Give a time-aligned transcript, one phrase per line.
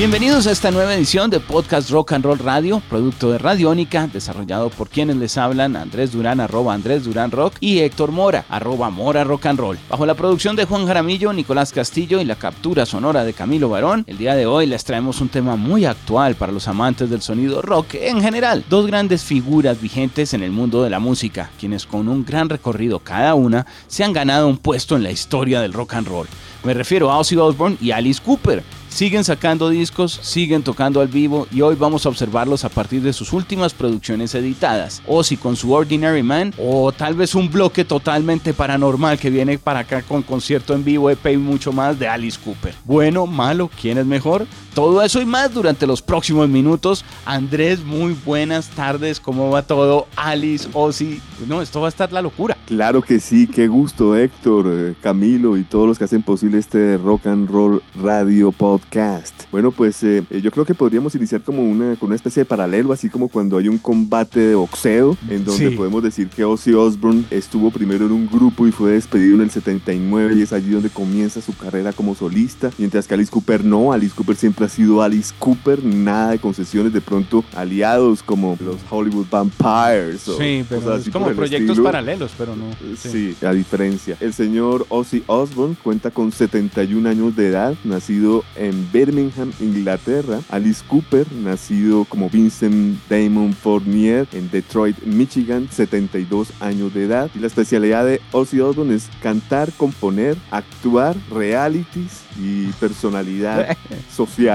[0.00, 4.70] Bienvenidos a esta nueva edición de Podcast Rock and Roll Radio, producto de Radiónica, desarrollado
[4.70, 9.24] por quienes les hablan Andrés Durán, arroba Andrés Durán Rock, y Héctor Mora, arroba Mora
[9.24, 9.78] Rock and Roll.
[9.90, 14.04] Bajo la producción de Juan Jaramillo, Nicolás Castillo y la captura sonora de Camilo Barón,
[14.06, 17.60] el día de hoy les traemos un tema muy actual para los amantes del sonido
[17.60, 18.64] rock en general.
[18.70, 23.00] Dos grandes figuras vigentes en el mundo de la música, quienes con un gran recorrido
[23.00, 26.26] cada una se han ganado un puesto en la historia del rock and roll.
[26.64, 31.46] Me refiero a Ozzy Osbourne y Alice Cooper Siguen sacando discos, siguen tocando al vivo
[31.52, 35.00] y hoy vamos a observarlos a partir de sus últimas producciones editadas.
[35.06, 39.58] O si con su Ordinary Man o tal vez un bloque totalmente paranormal que viene
[39.58, 42.74] para acá con concierto en vivo, EP y mucho más de Alice Cooper.
[42.84, 44.46] Bueno, malo, ¿quién es mejor?
[44.74, 47.04] Todo eso y más durante los próximos minutos.
[47.24, 49.18] Andrés, muy buenas tardes.
[49.18, 50.06] ¿Cómo va todo?
[50.16, 51.20] Alice, Ozzy.
[51.48, 52.56] No, esto va a estar la locura.
[52.66, 56.98] Claro que sí, qué gusto Héctor, eh, Camilo y todos los que hacen posible este
[56.98, 59.34] Rock and Roll Radio Podcast.
[59.50, 62.92] Bueno, pues eh, yo creo que podríamos iniciar como una, con una especie de paralelo,
[62.92, 67.24] así como cuando hay un combate de boxeo, en donde podemos decir que Ozzy Osbourne
[67.30, 70.90] estuvo primero en un grupo y fue despedido en el 79 y es allí donde
[70.90, 75.02] comienza su carrera como solista, mientras que Alice Cooper no, Alice Cooper siempre ha sido
[75.02, 80.64] Alice Cooper, nada de concesiones de pronto aliados como los Hollywood Vampires o sí,
[81.12, 82.66] como proyectos paralelos, pero no.
[82.96, 83.36] Sí.
[83.42, 84.16] a diferencia.
[84.20, 90.40] El señor Ozzy Osbourne cuenta con 71 años de edad, nacido en Birmingham, Inglaterra.
[90.48, 97.30] Alice Cooper, nacido como Vincent Damon Fournier en Detroit, Michigan, 72 años de edad.
[97.34, 103.76] Y la especialidad de Ozzy Osbourne es cantar, componer, actuar, realities y personalidad
[104.14, 104.49] social,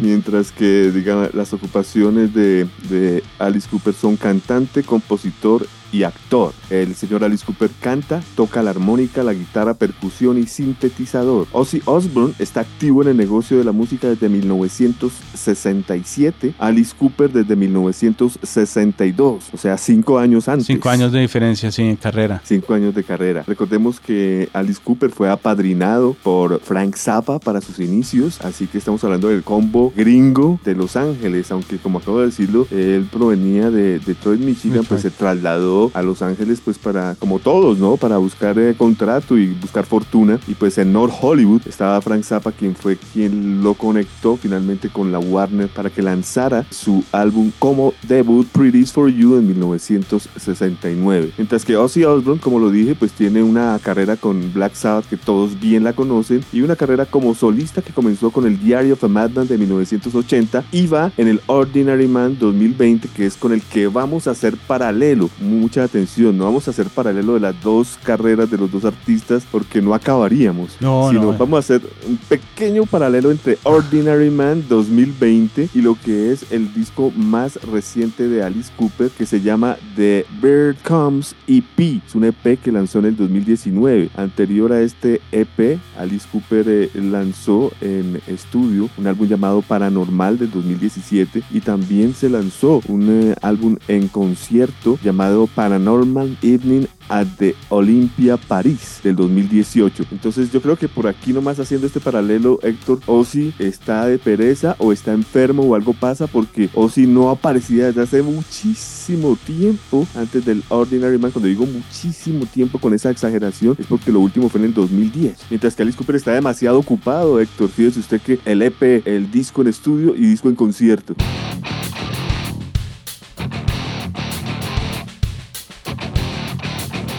[0.00, 6.54] mientras que digamos, las ocupaciones de, de Alice Cooper son cantante, compositor y actor.
[6.70, 11.46] El señor Alice Cooper canta, toca la armónica, la guitarra, percusión y sintetizador.
[11.52, 17.54] Ozzy Osbourne está activo en el negocio de la música desde 1967, Alice Cooper desde
[17.54, 20.66] 1962, o sea, cinco años antes.
[20.66, 22.40] Cinco años de diferencia, sí, en carrera.
[22.44, 23.44] Cinco años de carrera.
[23.46, 29.04] Recordemos que Alice Cooper fue apadrinado por Frank Zappa para sus inicios, así que estamos
[29.04, 33.98] hablando del combo gringo de Los Ángeles, aunque como acabo de decirlo, él provenía de
[33.98, 37.96] Detroit, Michigan, pues se trasladó a Los Ángeles pues para, como todos, ¿no?
[37.96, 40.38] Para buscar eh, contrato y buscar fortuna.
[40.46, 45.12] Y pues en North Hollywood estaba Frank Zappa quien fue quien lo conectó finalmente con
[45.12, 51.32] la Warner para que lanzara su álbum como debut Pretty's for You en 1969.
[51.36, 55.16] Mientras que Ozzy Osbourne, como lo dije, pues tiene una carrera con Black Sabbath que
[55.16, 59.04] todos bien la conocen y una carrera como solista que comenzó con el Diary of
[59.04, 63.62] a Madman de 1980 y va en el Ordinary Man 2020 que es con el
[63.62, 65.30] que vamos a hacer paralelo
[65.72, 66.36] mucha atención.
[66.36, 69.94] No vamos a hacer paralelo de las dos carreras de los dos artistas porque no
[69.94, 70.76] acabaríamos.
[70.80, 76.30] No, sino vamos a hacer un pequeño paralelo entre Ordinary Man 2020 y lo que
[76.30, 82.02] es el disco más reciente de Alice Cooper que se llama The Bird Comes EP.
[82.06, 84.10] Es un EP que lanzó en el 2019.
[84.14, 90.50] Anterior a este EP, Alice Cooper eh, lanzó en estudio un álbum llamado Paranormal del
[90.50, 95.61] 2017 y también se lanzó un eh, álbum en concierto llamado Paranormal
[96.42, 100.04] Evening at the Olympia París del 2018.
[100.10, 104.76] Entonces yo creo que por aquí nomás haciendo este paralelo, Héctor Ozzy está de pereza
[104.78, 110.44] o está enfermo o algo pasa porque Ozzy no aparecía desde hace muchísimo tiempo antes
[110.44, 111.30] del Ordinary Man.
[111.30, 115.46] Cuando digo muchísimo tiempo con esa exageración es porque lo último fue en el 2010.
[115.50, 117.68] Mientras que Alice Cooper está demasiado ocupado, Héctor.
[117.68, 121.14] Fíjese usted que el EP, el disco en estudio y disco en concierto.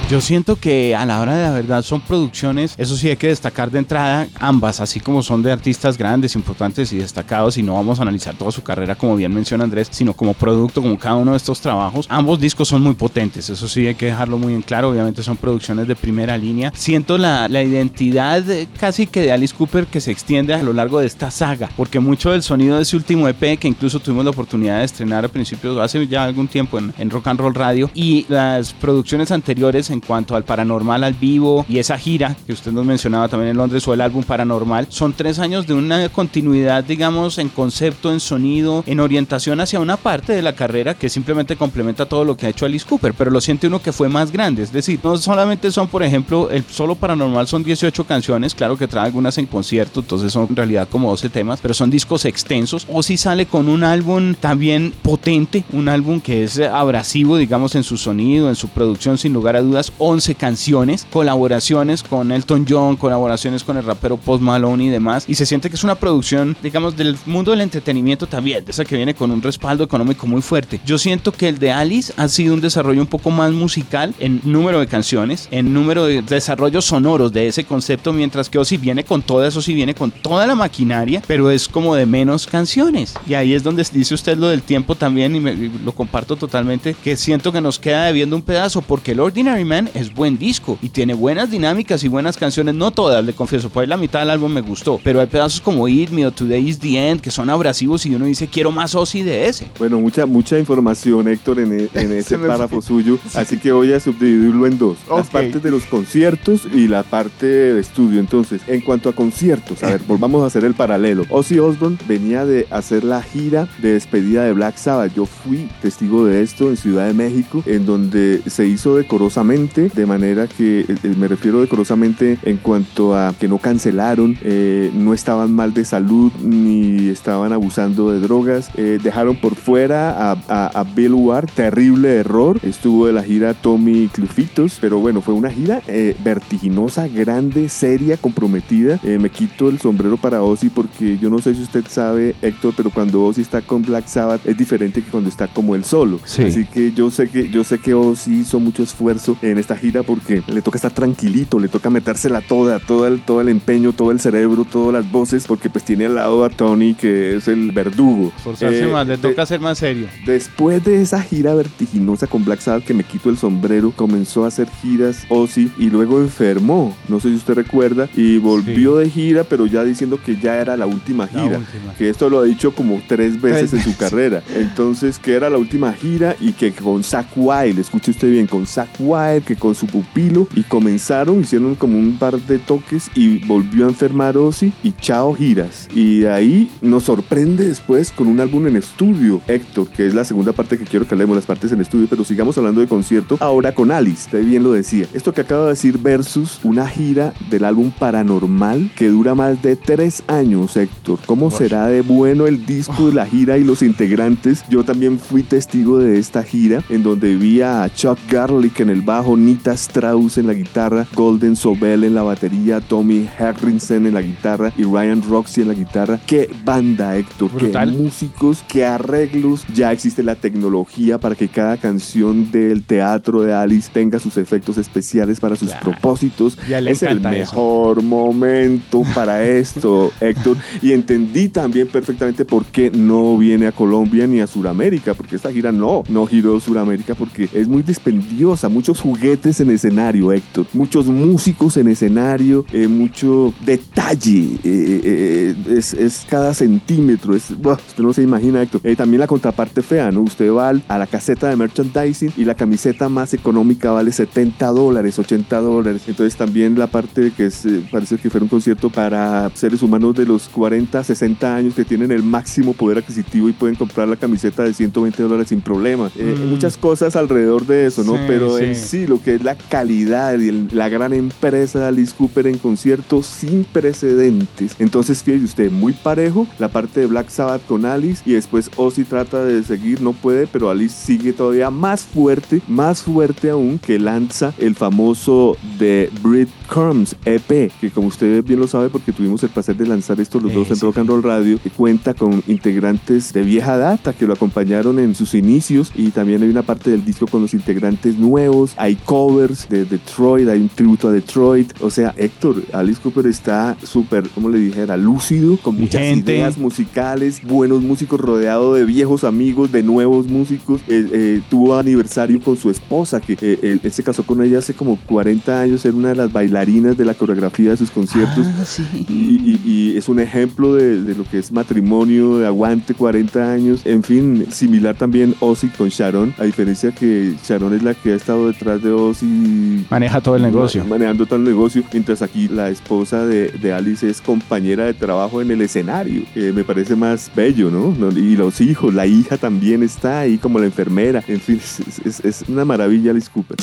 [0.09, 3.27] Yo siento que a la hora de la verdad son producciones, eso sí hay que
[3.27, 7.73] destacar de entrada ambas, así como son de artistas grandes, importantes y destacados, y no
[7.73, 11.15] vamos a analizar toda su carrera como bien menciona Andrés, sino como producto, como cada
[11.15, 12.05] uno de estos trabajos.
[12.09, 15.37] Ambos discos son muy potentes, eso sí hay que dejarlo muy en claro, obviamente son
[15.37, 16.71] producciones de primera línea.
[16.75, 18.43] Siento la, la identidad
[18.79, 22.01] casi que de Alice Cooper que se extiende a lo largo de esta saga, porque
[22.01, 25.29] mucho del sonido de ese último EP, que incluso tuvimos la oportunidad de estrenar a
[25.29, 29.92] principios, hace ya algún tiempo en, en Rock and Roll Radio, y las producciones anteriores
[29.93, 33.57] en cuanto al paranormal al vivo y esa gira que usted nos mencionaba también en
[33.57, 38.19] Londres o el álbum paranormal, son tres años de una continuidad, digamos, en concepto, en
[38.19, 42.47] sonido, en orientación hacia una parte de la carrera que simplemente complementa todo lo que
[42.47, 45.17] ha hecho Alice Cooper, pero lo siente uno que fue más grande, es decir, no
[45.17, 49.45] solamente son, por ejemplo, el solo paranormal son 18 canciones, claro que trae algunas en
[49.45, 53.45] concierto, entonces son en realidad como 12 temas, pero son discos extensos, o si sale
[53.45, 58.55] con un álbum también potente, un álbum que es abrasivo, digamos, en su sonido, en
[58.55, 63.83] su producción, sin lugar a dudas, 11 canciones, colaboraciones con Elton John, colaboraciones con el
[63.83, 67.51] rapero Post Malone y demás, y se siente que es una producción, digamos, del mundo
[67.51, 70.79] del entretenimiento también, de esa que viene con un respaldo económico muy fuerte.
[70.85, 74.41] Yo siento que el de Alice ha sido un desarrollo un poco más musical en
[74.43, 79.03] número de canciones, en número de desarrollos sonoros de ese concepto, mientras que Ozzy viene
[79.03, 83.15] con todo eso, sí viene con toda la maquinaria, pero es como de menos canciones.
[83.27, 86.35] Y ahí es donde dice usted lo del tiempo también, y, me, y lo comparto
[86.35, 90.37] totalmente, que siento que nos queda debiendo un pedazo, porque el Ordinary Man es buen
[90.37, 93.97] disco y tiene buenas dinámicas y buenas canciones, no todas, le confieso, por ahí la
[93.97, 97.09] mitad del álbum me gustó, pero hay pedazos como Eat Me o Today is the
[97.09, 99.67] End que son abrasivos y uno dice, quiero más Ozzy de ese.
[99.79, 103.99] Bueno, mucha, mucha información, Héctor, en, e- en ese párrafo suyo, así que voy a
[103.99, 104.97] subdividirlo en dos.
[105.09, 105.31] Las Ok.
[105.31, 108.19] partes de los conciertos y la parte de estudio.
[108.19, 111.25] Entonces, en cuanto a conciertos, a ver, volvamos a hacer el paralelo.
[111.29, 115.13] Ozzy Osbourne venía de hacer la gira de despedida de Black Sabbath.
[115.15, 120.05] Yo fui testigo de esto en Ciudad de México, en donde se hizo decorosamente, de
[120.05, 125.13] manera que, eh, eh, me refiero decorosamente en cuanto a que no cancelaron, eh, no
[125.13, 128.69] estaban mal de salud ni estaban abusando de drogas.
[128.75, 132.59] Eh, dejaron por fuera a, a- a Bill Ward, terrible error.
[132.63, 135.81] Estuvo de la gira Tommy Clufitos, pero bueno, fue una gira
[136.23, 138.99] vertiginosa, grande, seria, comprometida.
[139.03, 142.89] Me quito el sombrero para Ozzy porque yo no sé si usted sabe, Héctor, pero
[142.89, 146.19] cuando Ozzy está con Black Sabbath es diferente que cuando está como él solo.
[146.25, 146.43] Sí.
[146.43, 150.03] Así que yo sé que yo sé que Ozzy hizo mucho esfuerzo en esta gira
[150.03, 154.11] porque le toca estar tranquilito, le toca metérsela toda, todo el, todo el empeño, todo
[154.11, 157.71] el cerebro, todas las voces, porque pues tiene al lado a Tony que es el
[157.71, 158.31] verdugo.
[158.43, 160.07] Forzarse Eh, más, le de- toca ser más serio.
[160.25, 164.47] Después de esa gira vertiginosa con Black Sabbath que me quito el sombrero, comenzó a
[164.47, 169.43] hacer giras Ozzy y luego enfermó, no sé si usted recuerda, y volvió de gira,
[169.43, 171.57] pero ya diciendo que ya era la última La gira.
[171.59, 171.93] última.
[171.97, 174.41] Que esto lo ha dicho como tres veces Tres en su carrera.
[174.55, 178.65] Entonces, que era la última gira y que con Zack Wild, escuche usted bien, con
[178.65, 183.45] Zack Wild, que con su pupilo, y comenzaron, hicieron como un par de toques y
[183.45, 185.87] volvió a enfermar Ozzy y chao giras.
[185.93, 190.23] Y de ahí nos sorprende después con un álbum en estudio, Héctor, que es la
[190.23, 193.37] segunda parte que quiero que hablemos, las partes en estudio, pero sigamos hablando de concierto
[193.39, 195.05] ahora con Alice, usted bien lo decía.
[195.13, 199.75] Esto que acabo de decir versus una gira del álbum Paranormal que dura más de
[199.75, 201.19] tres años, Héctor.
[201.25, 204.63] ¿Cómo será de bueno el disco de la gira y los integrantes?
[204.69, 209.01] Yo también fui testigo de esta gira en donde vi a Chuck Garlic en el
[209.01, 214.21] bajo, Nita Strauss en la guitarra, Golden Sobel en la batería, Tommy Harrison en la
[214.21, 216.19] guitarra y Ryan Roxy en la guitarra.
[216.25, 217.51] ¡Qué banda, Héctor!
[217.51, 217.91] Brutal.
[217.91, 218.63] ¡Qué músicos!
[218.67, 219.65] ¡Qué arreglos!
[219.73, 224.77] Ya existe la tecnología para que cada canción del teatro de Alice tenga sus efectos
[224.77, 225.91] especiales para sus Claro.
[225.91, 226.57] propósitos.
[226.69, 227.29] Ya le es el eso.
[227.29, 230.57] mejor momento para esto, Héctor.
[230.81, 235.51] Y entendí también perfectamente por qué no viene a Colombia ni a Sudamérica, porque esta
[235.51, 241.05] gira no, no giró Sudamérica porque es muy dispendiosa, muchos juguetes en escenario, Héctor, muchos
[241.07, 248.03] músicos en escenario, eh, mucho detalle, eh, eh, es, es cada centímetro, es, buah, usted
[248.03, 248.81] no se imagina, Héctor.
[248.97, 250.21] También la contraparte fea, ¿no?
[250.21, 255.17] Usted va a la caseta de merchandising y la camiseta más económica vale 70 dólares,
[255.17, 256.03] 80 dólares.
[256.07, 260.25] Entonces también la parte que es, parece que fuera un concierto para seres humanos de
[260.25, 264.63] los 40, 60 años que tienen el máximo poder adquisitivo y pueden comprar la camiseta
[264.63, 266.11] de 120 dólares sin problema.
[266.17, 266.49] Eh, Mm.
[266.49, 268.15] Muchas cosas alrededor de eso, ¿no?
[268.15, 269.02] Sí, Pero en sí.
[269.03, 272.57] Sí, lo que es la calidad y el- la gran empresa de Alice Cooper en
[272.57, 274.75] conciertos sin precedentes.
[274.79, 279.03] Entonces, fíjese usted, muy parejo la parte de Black Sabbath con Alice y después Ozzy
[279.03, 283.99] trata de seguir, no puede, pero Alice sigue todavía más fuerte, más fuerte aún que
[283.99, 289.43] lanza el famoso The Brit Crumbs EP, que como usted bien lo sabe porque tuvimos
[289.43, 290.87] el placer de lanzar esto los dos en Eso.
[290.87, 295.15] Rock and Roll Radio, que cuenta con integrantes de vieja data que lo acompañaron en
[295.15, 299.67] sus inicios y también hay una parte del disco con los integrantes nuevos, hay covers
[299.69, 304.49] de Detroit, hay un tributo a Detroit, o sea, Héctor, Alice Cooper está súper, como
[304.49, 306.35] le dijera, lúcido, con muchas Vigente.
[306.35, 312.39] ideas musicales, buenos músicos, rodeado de viejos amigos, de nuevos músicos, Eh, eh, tuvo aniversario
[312.41, 315.85] con su esposa, que eh, él, él se casó con ella hace como 40 años,
[315.85, 318.45] era una de las bailarinas de la coreografía de sus conciertos.
[318.59, 318.83] Ah, sí.
[319.09, 323.51] Y, y- y es un ejemplo de, de lo que es matrimonio, de aguante 40
[323.51, 323.81] años.
[323.85, 328.15] En fin, similar también Ozzy con Sharon, a diferencia que Sharon es la que ha
[328.15, 330.83] estado detrás de Ozzy Maneja todo el negocio.
[330.85, 335.41] manejando todo el negocio, mientras aquí la esposa de, de Alice es compañera de trabajo
[335.41, 336.23] en el escenario.
[336.35, 337.95] Eh, me parece más bello, ¿no?
[337.97, 341.23] No, Y los hijos, la hija también está ahí como la enfermera.
[341.27, 343.57] En fin, es, es- es una maravilla Alice Cooper.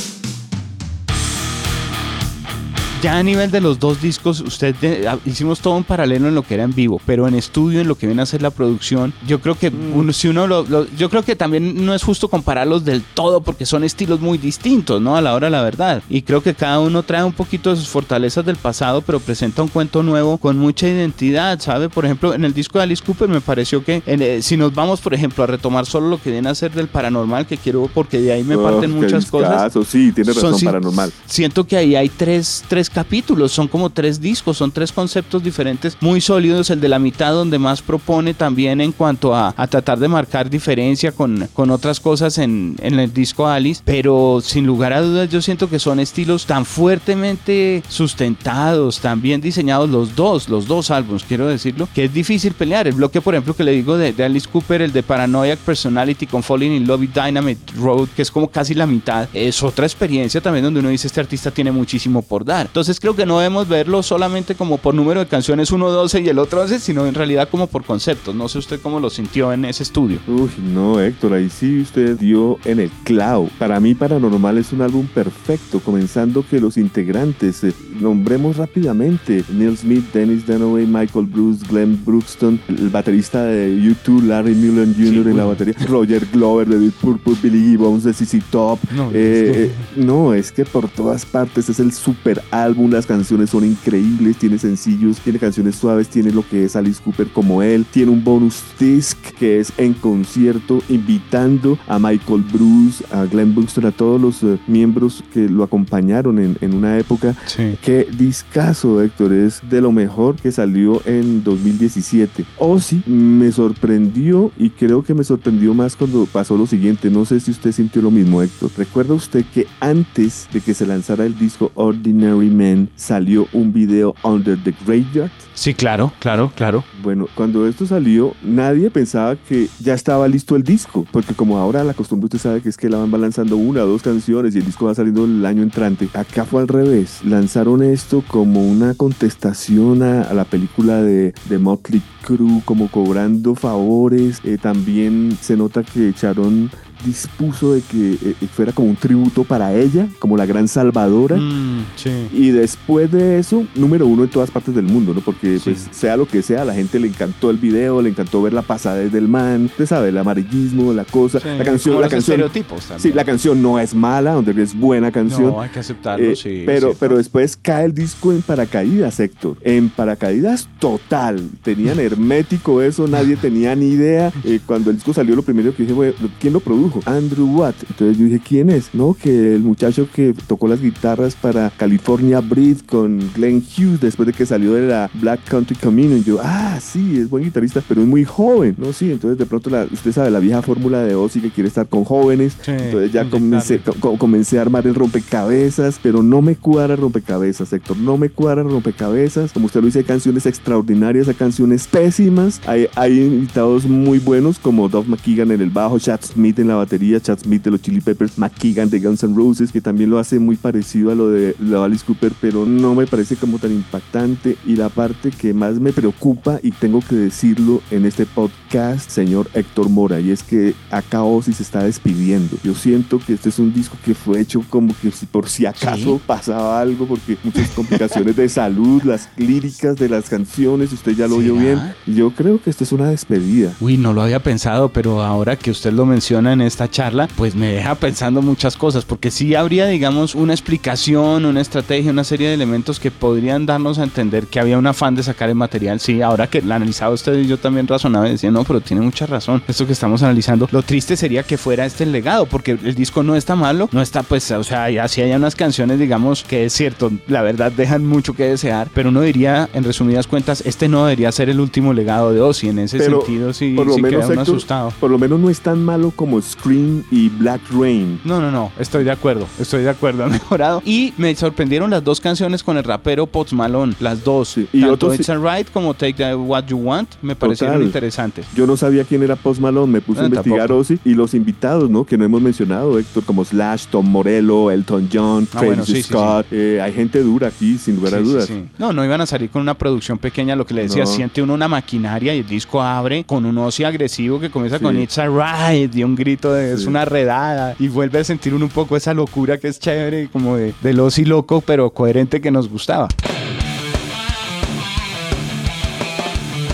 [3.02, 6.34] Ya a nivel de los dos discos, usted de- ah, hicimos todo en paralelo en
[6.34, 8.50] lo que era en vivo, pero en estudio, en lo que viene a ser la
[8.50, 12.02] producción, yo creo que uno, si uno lo, lo- yo creo que también no es
[12.02, 15.16] justo compararlos del todo porque son estilos muy distintos, ¿no?
[15.16, 16.02] A la hora la verdad.
[16.10, 19.62] Y creo que cada uno trae un poquito de sus fortalezas del pasado, pero presenta
[19.62, 21.88] un cuento nuevo con mucha identidad, ¿sabe?
[21.88, 24.74] Por ejemplo, en el disco de Alice Cooper me pareció que en, eh, si nos
[24.74, 27.88] vamos, por ejemplo, a retomar solo lo que viene a ser del paranormal, que quiero
[27.94, 29.52] porque de ahí me Oh, parten muchas cosas.
[29.52, 29.84] discazo.
[29.86, 31.10] Sí, tiene Son razón, sí- paranormal.
[31.24, 35.96] Siento que ahí hay tres, tres capítulos, son como tres discos, son tres conceptos diferentes,
[36.00, 36.70] muy sólidos.
[36.70, 40.50] El de la mitad, donde más propone también en cuanto a, a tratar de marcar
[40.50, 45.28] diferencia con, con otras cosas en, en el disco Alice, pero sin lugar a dudas,
[45.30, 50.90] yo siento que son estilos tan fuertemente sustentados, tan bien diseñados los dos, los dos
[50.90, 52.86] álbumes, quiero decirlo, que es difícil pelear.
[52.86, 56.26] El bloque, por ejemplo, que le digo de, de Alice Cooper, el de Paranoiac Personality
[56.26, 59.86] con Falling in Love y Dynamite Road, que es como casi la mitad, es otra
[59.86, 62.66] experiencia también donde uno dice este artista tiene muchísimo por dar.
[62.66, 66.28] Entonces creo que no debemos verlo solamente como por número de canciones 1, 12 y
[66.28, 68.34] el otro 11, sino en realidad como por conceptos.
[68.34, 70.18] No sé usted cómo lo sintió en ese estudio.
[70.26, 73.48] Uy, no, Héctor, ahí sí usted dio en el clavo.
[73.58, 79.76] Para mí, Paranormal es un álbum perfecto, comenzando que los integrantes, eh, nombremos rápidamente, Neil
[79.76, 85.28] Smith, Dennis Dunaway, Michael Bruce, Glenn Brookston, el baterista de U2, Larry Mullen Jr.
[85.28, 88.78] en la batería, Roger Glover de Deep Purple, Billy Gibbons de CC Top.
[88.92, 93.50] No, Eh, eh, no, es que por todas partes es el super álbum, las canciones
[93.50, 97.84] son increíbles, tiene sencillos, tiene canciones suaves, tiene lo que es Alice Cooper como él,
[97.90, 103.86] tiene un bonus disc que es en concierto invitando a Michael Bruce, a Glenn Buxton,
[103.86, 107.34] a todos los eh, miembros que lo acompañaron en, en una época.
[107.46, 107.76] Sí.
[107.82, 112.44] Qué discazo, Héctor, es de lo mejor que salió en 2017.
[112.58, 117.10] Ozzy me sorprendió y creo que me sorprendió más cuando pasó lo siguiente.
[117.10, 118.70] No sé si usted sintió lo mismo, Héctor.
[118.76, 122.50] ¿Recuerda usted que antes de que se lanzara el disco Ordinary
[122.94, 125.30] Salió un video Under the Graveyard?
[125.54, 126.84] Sí, claro, claro, claro.
[127.02, 131.84] Bueno, cuando esto salió, nadie pensaba que ya estaba listo el disco, porque como ahora
[131.84, 134.58] la costumbre usted sabe que es que la van lanzando una o dos canciones y
[134.58, 136.08] el disco va saliendo el año entrante.
[136.14, 141.58] Acá fue al revés, lanzaron esto como una contestación a, a la película de, de
[141.58, 144.40] Motley Crue, como cobrando favores.
[144.44, 146.70] Eh, también se nota que Sharon
[147.04, 151.36] dispuso de que eh, fuera como un tributo para ella, como la gran salvadora.
[151.36, 152.10] Mm, sí.
[152.32, 155.20] Y después de eso, número uno en todas partes del mundo, ¿no?
[155.20, 155.70] Porque, Sí.
[155.70, 158.52] pues, sea lo que sea, a la gente le encantó el video, le encantó ver
[158.52, 162.40] la pasadez del man, usted sabe, el amarillismo, la cosa, la canción, la canción.
[162.40, 163.00] estereotipos también.
[163.00, 165.48] Sí, la canción no es mala, donde es buena canción.
[165.48, 166.62] No, hay que aceptarlo, Eh, sí.
[166.66, 169.56] pero, pero después cae el disco en paracaídas, Héctor.
[169.62, 171.48] En paracaídas total.
[171.62, 174.32] Tenían hermético eso, nadie tenía ni idea.
[174.44, 176.89] Eh, cuando el disco salió, lo primero que dije fue, ¿quién lo produjo?
[177.06, 177.74] Andrew Watt.
[177.88, 178.90] Entonces yo dije, ¿quién es?
[178.92, 184.26] No, que el muchacho que tocó las guitarras para California Breed con Glenn Hughes después
[184.26, 186.22] de que salió de la Black Country Communion.
[186.24, 188.74] Yo, ah, sí, es buen guitarrista, pero es muy joven.
[188.78, 191.68] No, sí, entonces de pronto la- usted sabe, la vieja fórmula de Ozzy que quiere
[191.68, 192.56] estar con jóvenes.
[192.62, 196.96] Sí, Entonces ya comencé, co- co- comencé a armar el rompecabezas, pero no me cuadra
[196.96, 197.96] rompecabezas, Héctor.
[197.98, 199.52] No me cuadra rompecabezas.
[199.52, 202.60] Como usted lo dice, hay canciones extraordinarias, hay canciones pésimas.
[202.66, 206.76] Hay, hay invitados muy buenos como Dove McKeegan en el bajo, Chad Smith en la
[206.80, 210.18] batería, Chad Smith de los Chili Peppers, McKeegan de Guns N' Roses, que también lo
[210.18, 213.72] hace muy parecido a lo de la Alice Cooper, pero no me parece como tan
[213.72, 214.56] impactante.
[214.66, 219.48] Y la parte que más me preocupa, y tengo que decirlo en este podcast, señor
[219.54, 222.56] Héctor Mora, y es que acá Ozzy se está despidiendo.
[222.64, 226.16] Yo siento que este es un disco que fue hecho como que por si acaso
[226.16, 226.20] Sí.
[226.26, 231.36] pasaba algo, porque muchas complicaciones de salud, las líricas de las canciones, usted ya lo
[231.36, 231.94] oyó ¿Será?
[232.06, 232.16] bien.
[232.16, 233.72] Yo creo que esto es una despedida.
[233.80, 237.54] Uy, no lo había pensado, pero ahora que usted lo menciona en esta charla, pues
[237.54, 242.48] me deja pensando muchas cosas, porque sí habría, digamos, una explicación, una estrategia, una serie
[242.48, 246.00] de elementos que podrían darnos a entender que había un afán de sacar el material.
[246.00, 249.02] Sí, ahora que la analizaba usted y yo también razonaba y decía, no, pero tiene
[249.02, 249.62] mucha razón.
[249.68, 253.22] Esto que estamos analizando, lo triste sería que fuera este el legado, porque el disco
[253.22, 256.64] no está malo, no está, pues, o sea, ya sí hay unas canciones, digamos, que
[256.64, 260.88] es cierto, la verdad dejan mucho que desear, pero uno diría, en resumidas cuentas, este
[260.88, 262.68] no debería ser el último legado de Ozzy.
[262.68, 264.92] En ese Pero, sentido, sí, por lo sí menos, queda Héctor, asustado.
[265.00, 268.20] por lo menos no es tan malo como Scream y Black Rain.
[268.24, 270.82] No, no, no, estoy de acuerdo, estoy de acuerdo, ha mejorado.
[270.84, 274.48] Y me sorprendieron las dos canciones con el rapero Pots Malone, las dos.
[274.50, 277.86] Sí, y Tanto It's Alright como Take What You Want me parecieron Total.
[277.86, 278.46] interesantes.
[278.54, 280.70] Yo no sabía quién era Post Malone, me puse a investigar.
[280.72, 282.04] Ozzy y los invitados, ¿no?
[282.04, 286.02] Que no hemos mencionado, Héctor, como Slash, Tom Morello, Elton John, Ah, bueno, sí, sí,
[286.04, 286.46] Scott.
[286.50, 288.46] Eh, hay gente dura aquí, sin lugar a dudas.
[288.46, 288.64] sí.
[288.78, 291.10] No, no iban a salir con una producción pequeña, lo que le decía, No.
[291.10, 294.98] siente uno una maquinaria y el disco abre con un Ozzy agresivo que comienza con
[295.00, 298.70] It's Alright y un grito de es una redada y vuelve a sentir uno un
[298.70, 302.68] poco esa locura que es chévere, como de, del Ozzy loco pero coherente que nos
[302.68, 303.08] gustaba.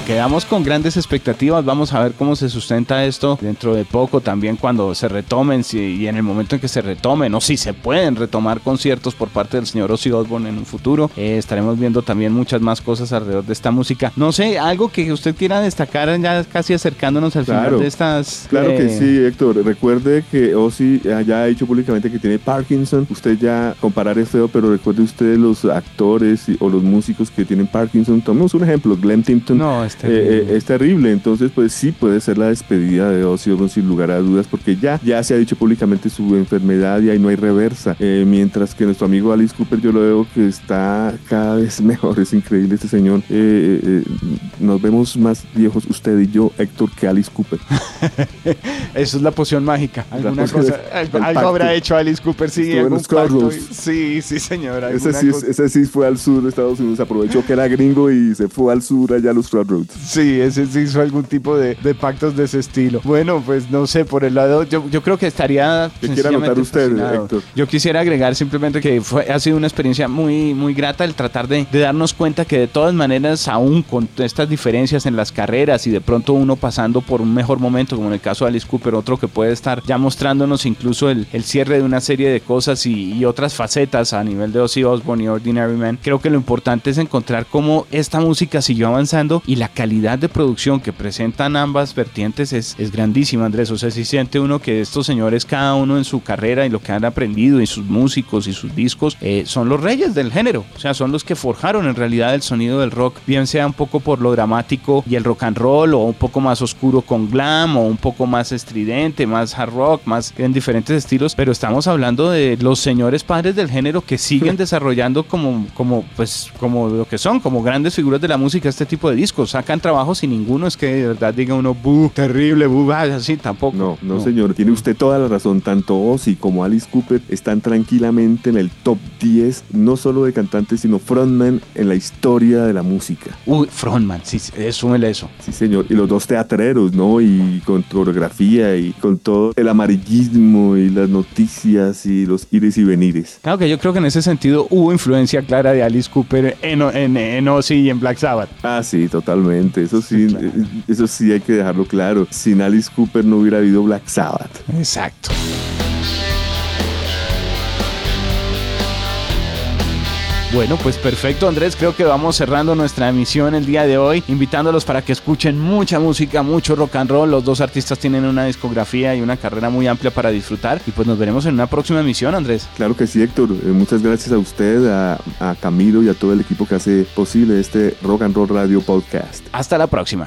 [0.07, 4.55] Quedamos con grandes expectativas, vamos a ver cómo se sustenta esto dentro de poco, también
[4.57, 7.75] cuando se retomen si- y en el momento en que se retomen o si se
[7.75, 11.11] pueden retomar conciertos por parte del señor Ozzy Osbourne en un futuro.
[11.17, 14.13] Eh, estaremos viendo también muchas más cosas alrededor de esta música.
[14.15, 18.47] No sé, algo que usted quiera destacar ya casi acercándonos al final de estas...
[18.49, 19.57] Claro que eh, sí, Héctor.
[19.65, 23.09] Recuerde que Ozzy ya ha dicho públicamente que tiene Parkinson.
[23.11, 27.45] Usted ya comparar es feo, pero recuerde usted los actores y- o los músicos que
[27.45, 28.21] tienen Parkinson.
[28.21, 29.59] Tomemos un ejemplo, Glenn Tipton.
[29.59, 30.37] No, es Eh, terrible.
[30.53, 34.11] eh, es terrible, entonces pues sí puede ser la despedida de Ozzy Osbourne sin lugar
[34.11, 37.37] a dudas porque ya, ya se ha dicho públicamente su enfermedad y ahí no hay
[37.37, 41.81] reversa, Eh, mientras que nuestro amigo Alice Cooper yo lo veo que está cada vez
[41.93, 44.03] mejor, es increíble este señor, Eh,
[44.61, 47.59] nos vemos más viejos usted y yo, Héctor, que Alice Cooper.
[48.95, 50.07] Eso es la poción mágica.
[50.11, 50.81] Alguna poción cosa,
[51.23, 53.51] algo, habrá hecho Alice Cooper, sí, en los pacto.
[53.71, 54.91] Sí, sí, señora.
[54.91, 58.11] Ese sí, es- ese sí fue al sur de Estados Unidos, aprovechó que era gringo
[58.11, 59.49] y se fue al sur allá a los
[59.89, 63.01] Sí, ese sí hizo algún tipo de, de pactos de ese estilo.
[63.05, 65.91] Bueno, pues no sé, por el lado, yo, yo creo que estaría.
[66.01, 66.91] ¿Qué quiere anotar usted.
[66.97, 67.43] Héctor?
[67.55, 71.49] Yo quisiera agregar simplemente que fue, ha sido una experiencia muy, muy grata el tratar
[71.49, 75.87] de, de darnos cuenta que de todas maneras, aún con estas diferencias en las carreras
[75.87, 78.67] y de pronto uno pasando por un mejor momento, como en el caso de Alice
[78.67, 82.41] Cooper, otro que puede estar ya mostrándonos incluso el, el cierre de una serie de
[82.41, 85.99] cosas y, y otras facetas a nivel de Ozzy Osbourne y Ordinary Man.
[86.03, 90.31] Creo que lo importante es encontrar cómo esta música siguió avanzando y la calidad de
[90.31, 93.71] producción que presentan ambas vertientes es, es grandísima, Andrés.
[93.71, 96.81] O sea, si siente uno que estos señores, cada uno en su carrera y lo
[96.81, 100.65] que han aprendido y sus músicos y sus discos, eh, son los reyes del género.
[100.75, 103.75] O sea, son los que forjaron en realidad el sonido del rock, bien sea un
[103.75, 107.31] poco por lo dramático y el rock and roll, o un poco más oscuro con
[107.31, 111.35] glam, o un poco más estridente, más hard rock, más en diferentes estilos.
[111.35, 116.51] Pero estamos hablando de los señores padres del género que siguen desarrollando como, como, pues,
[116.59, 119.55] como lo que son, como grandes figuras de la música, este tipo de discos.
[119.67, 121.77] Sacan trabajos y ninguno es que de verdad diga uno,
[122.15, 123.77] terrible, ah, así tampoco.
[123.77, 125.61] No, no, señor, tiene usted toda la razón.
[125.61, 130.83] Tanto Ozzy como Alice Cooper están tranquilamente en el top 10, no solo de cantantes,
[130.83, 133.37] sino frontman en la historia de la música.
[133.45, 134.39] Uy, frontman, sí,
[134.71, 135.29] súmele eso.
[135.41, 135.87] Sí, señor.
[135.89, 137.21] Y los dos teatreros, ¿no?
[137.21, 142.85] Y con coreografía y con todo el amarillismo y las noticias y los ires y
[142.85, 143.41] venires.
[143.43, 146.83] Claro que yo creo que en ese sentido hubo influencia clara de Alice Cooper en,
[146.83, 148.51] en, en Ozzy y en Black Sabbath.
[148.63, 149.56] Ah, sí, totalmente.
[149.83, 150.47] Eso sí, claro.
[150.47, 152.27] eh, eso sí hay que dejarlo claro.
[152.31, 154.51] Sin Alice Cooper no hubiera habido Black Sabbath.
[154.77, 155.31] Exacto.
[160.57, 164.87] Bueno, pues perfecto Andrés, creo que vamos cerrando nuestra emisión el día de hoy, invitándolos
[164.87, 167.31] para que escuchen mucha música, mucho rock and roll.
[167.31, 171.07] Los dos artistas tienen una discografía y una carrera muy amplia para disfrutar y pues
[171.07, 172.67] nos veremos en una próxima emisión Andrés.
[172.75, 173.51] Claro que sí, Héctor.
[173.51, 177.07] Eh, muchas gracias a usted, a, a Camilo y a todo el equipo que hace
[177.15, 179.47] posible este Rock and Roll Radio Podcast.
[179.53, 180.27] Hasta la próxima.